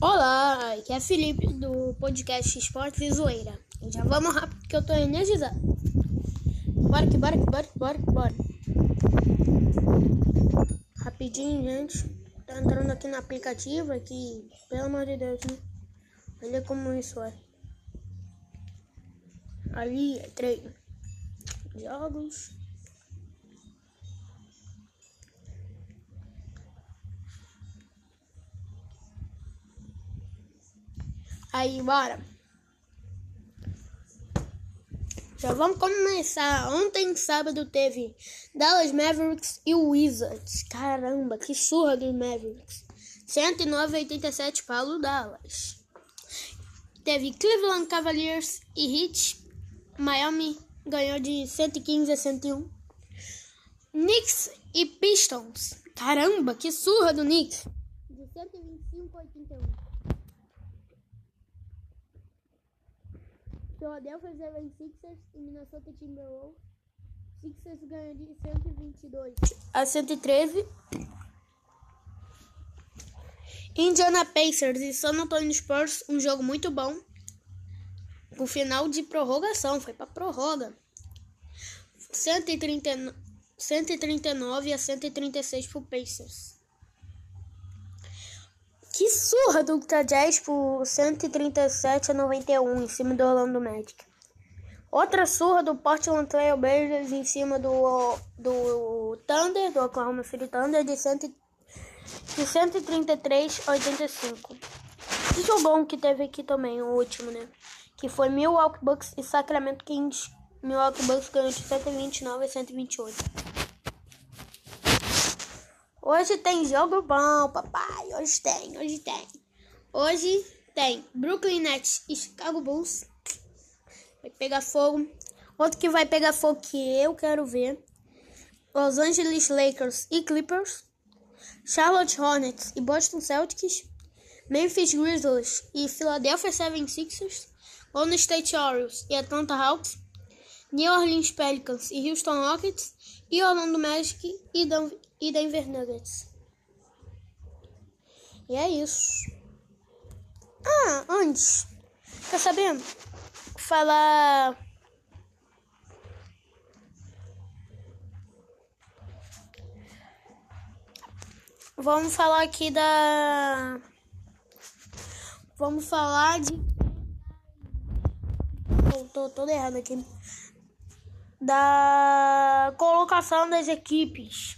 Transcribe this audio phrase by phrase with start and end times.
[0.00, 3.58] Olá, aqui é Felipe do podcast Esportes e Zoeira.
[3.82, 5.58] E já vamos rápido que eu tô energizado.
[6.68, 8.34] Bora que bora que bora que bora que bora.
[10.98, 12.08] Rapidinho, gente.
[12.46, 15.58] Tá entrando aqui no aplicativo aqui, pelo amor de Deus, né?
[16.44, 17.34] Olha como isso é.
[19.72, 20.72] Ali é treino.
[21.74, 22.56] Jogos.
[31.58, 32.24] Aí, bora.
[35.38, 36.72] Já vamos começar.
[36.72, 38.14] Ontem, sábado, teve
[38.54, 40.62] Dallas Mavericks e Wizards.
[40.70, 42.84] Caramba, que surra dos Mavericks.
[43.26, 45.84] 109 a 87 para o Dallas.
[47.02, 49.44] Teve Cleveland Cavaliers e Heat.
[49.98, 52.70] Miami ganhou de 115 a 101.
[53.90, 55.74] Knicks e Pistons.
[55.96, 57.66] Caramba, que surra do Knicks.
[58.08, 59.77] De 125 a 81.
[63.78, 66.58] Philadelphia 76ers e Minnesota Timberwolves.
[67.40, 69.34] Sixers ganhou de 122
[69.72, 70.66] a 113.
[73.76, 76.98] Indiana Pacers e San Antonio Spurs, um jogo muito bom.
[78.36, 80.76] O final de prorrogação, foi para prorroga.
[81.96, 83.14] 130,
[83.56, 86.57] 139 a 136 pro Pacers.
[88.98, 93.94] Que surra do Utah Jazz por 137 a 91 em cima do Orlando Magic.
[94.90, 100.82] Outra surra do Portland Trail Blazers em cima do, do Thunder, do Oklahoma City Thunder,
[100.82, 101.32] de, cento,
[102.34, 104.56] de 133 a 85.
[105.32, 107.46] Que jogão que teve aqui também, o último, né?
[107.98, 110.28] Que foi Milwaukee Bucks e Sacramento Kings.
[110.60, 113.67] Milwaukee Bucks ganhou de 129 a 128.
[116.10, 118.14] Hoje tem jogo bom, papai.
[118.18, 119.28] Hoje tem, hoje tem.
[119.92, 123.04] Hoje tem Brooklyn Nets e Chicago Bulls.
[124.22, 125.06] Vai pegar fogo.
[125.58, 127.78] Outro que vai pegar fogo que eu quero ver.
[128.74, 130.82] Los Angeles Lakers e Clippers.
[131.66, 133.84] Charlotte Hornets e Boston Celtics.
[134.48, 137.48] Memphis Grizzlies e Philadelphia 76ers.
[137.92, 139.98] Golden State Warriors e Atlanta Hawks.
[140.72, 142.94] New Orleans Pelicans e Houston Rockets.
[143.30, 146.28] E Orlando Magic e Denver e Denver Nuggets.
[148.48, 149.30] E é isso.
[150.64, 151.66] Ah, antes,
[152.30, 152.78] quer saber?
[153.58, 154.56] Falar.
[161.76, 163.80] Vamos falar aqui da.
[165.56, 166.54] Vamos falar de.
[168.96, 170.04] Oh, tô todo errado aqui.
[171.40, 174.57] Da colocação das equipes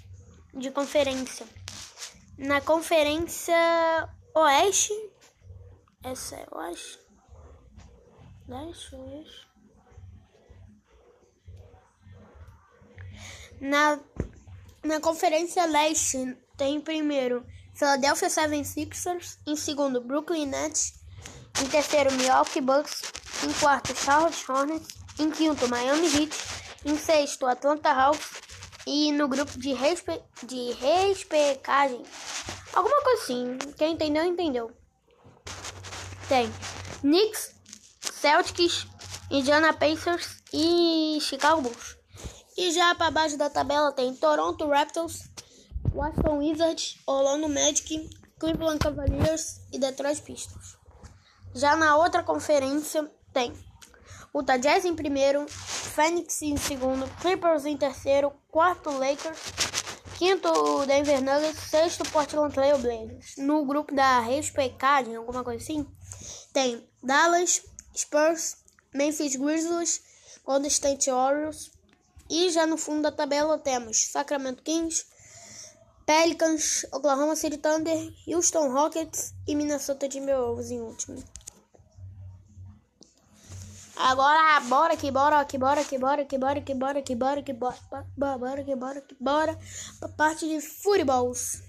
[0.54, 1.46] de conferência.
[2.38, 3.54] Na conferência
[4.34, 4.92] Oeste.
[6.02, 6.98] Essa é Oeste?
[8.48, 9.48] Leste, Oeste.
[13.60, 14.00] Na,
[14.82, 20.94] na Conferência Leste tem primeiro Philadelphia 76ers, em segundo Brooklyn Nets,
[21.62, 23.02] em terceiro Milwaukee Bucks,
[23.44, 26.36] em quarto Charlotte Hornets, em quinto Miami Heat,
[26.86, 28.30] em sexto Atlanta Hawks,
[28.86, 30.20] e no grupo de, respe...
[30.42, 32.02] de respecagem.
[32.72, 33.58] Alguma coisa assim.
[33.76, 34.70] Quem entendeu, entendeu.
[36.28, 36.50] Tem
[37.00, 37.54] Knicks,
[38.00, 38.86] Celtics,
[39.30, 41.96] Indiana Pacers e Chicago Bulls.
[42.56, 45.30] E já para baixo da tabela tem Toronto Raptors,
[45.94, 50.76] Washington Wizards, Orlando Magic, Cleveland Cavaliers e Detroit Pistons.
[51.54, 53.52] Já na outra conferência tem
[54.34, 55.46] Utah Jazz em primeiro,
[56.00, 59.38] Phoenix em segundo, Clippers em terceiro, quarto Lakers,
[60.16, 63.34] quinto Denver Nuggets, sexto Portland Trail Blazers.
[63.36, 65.86] No grupo da respecagem, alguma coisa assim,
[66.54, 67.62] tem Dallas,
[67.94, 68.56] Spurs,
[68.94, 70.00] Memphis Grizzlies,
[70.42, 71.70] Golden State Warriors
[72.30, 75.04] e já no fundo da tabela temos Sacramento Kings,
[76.06, 81.22] Pelicans, Oklahoma City Thunder, Houston Rockets e Minnesota Timberwolves em último.
[84.02, 87.52] Agora, bora que bora, que bora, que bora, que bora, que bora, que bora, que
[87.52, 87.78] bora,
[88.16, 89.58] bora, que bora, que bora,
[89.98, 91.62] pra parte de futebols.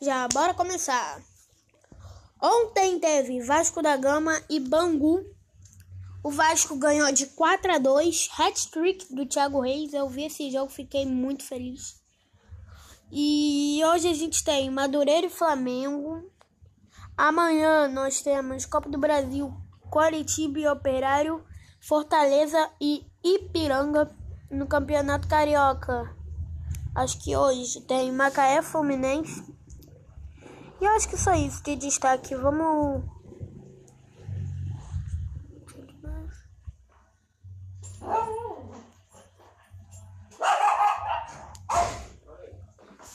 [0.00, 1.20] Já, bora começar.
[2.40, 5.22] Ontem teve Vasco da Gama e Bangu.
[6.24, 9.92] O Vasco ganhou de 4 a 2, hat-trick do Thiago Reis.
[9.92, 12.00] Eu vi esse jogo, fiquei muito feliz.
[13.12, 16.31] E hoje a gente tem Madureira e Flamengo.
[17.16, 19.54] Amanhã nós temos Copa do Brasil,
[19.90, 21.44] Curitiba e Operário,
[21.80, 24.10] Fortaleza e Ipiranga
[24.50, 26.14] no Campeonato Carioca.
[26.94, 29.54] Acho que hoje tem Macaé Fluminense.
[30.80, 32.34] E acho que só isso de destaque.
[32.34, 33.04] Vamos.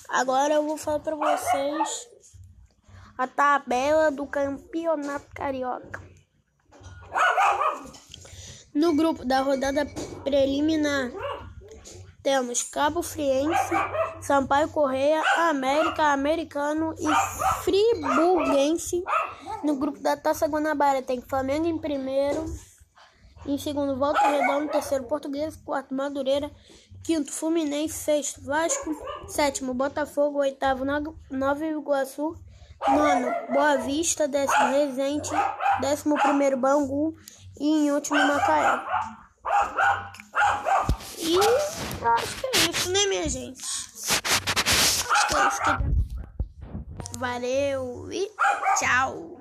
[0.10, 2.17] Agora eu vou falar para vocês
[3.18, 6.02] a tabela do Campeonato Carioca.
[8.74, 9.86] No grupo da rodada
[10.24, 11.12] preliminar,
[12.22, 13.74] temos Cabo Friense,
[14.22, 19.04] Sampaio Correia, América, Americano e Friburguense.
[19.64, 22.46] No grupo da Taça Guanabara tem Flamengo em primeiro,
[23.46, 26.52] em segundo Volta Redonda, terceiro Português, quarto Madureira,
[27.04, 28.96] quinto Fluminense, sexto Vasco,
[29.28, 30.86] sétimo Botafogo, oitavo
[31.32, 32.36] Nova Iguaçu,
[32.88, 35.32] nono Boa Vista, décimo Resende,
[35.82, 37.16] décimo primeiro Bangu
[37.60, 38.82] e em último Macaé.
[41.18, 43.64] E acho que é isso, né, minha gente?
[45.12, 45.62] Acho que é isso.
[47.20, 48.32] Valeu e
[48.78, 49.37] tchau!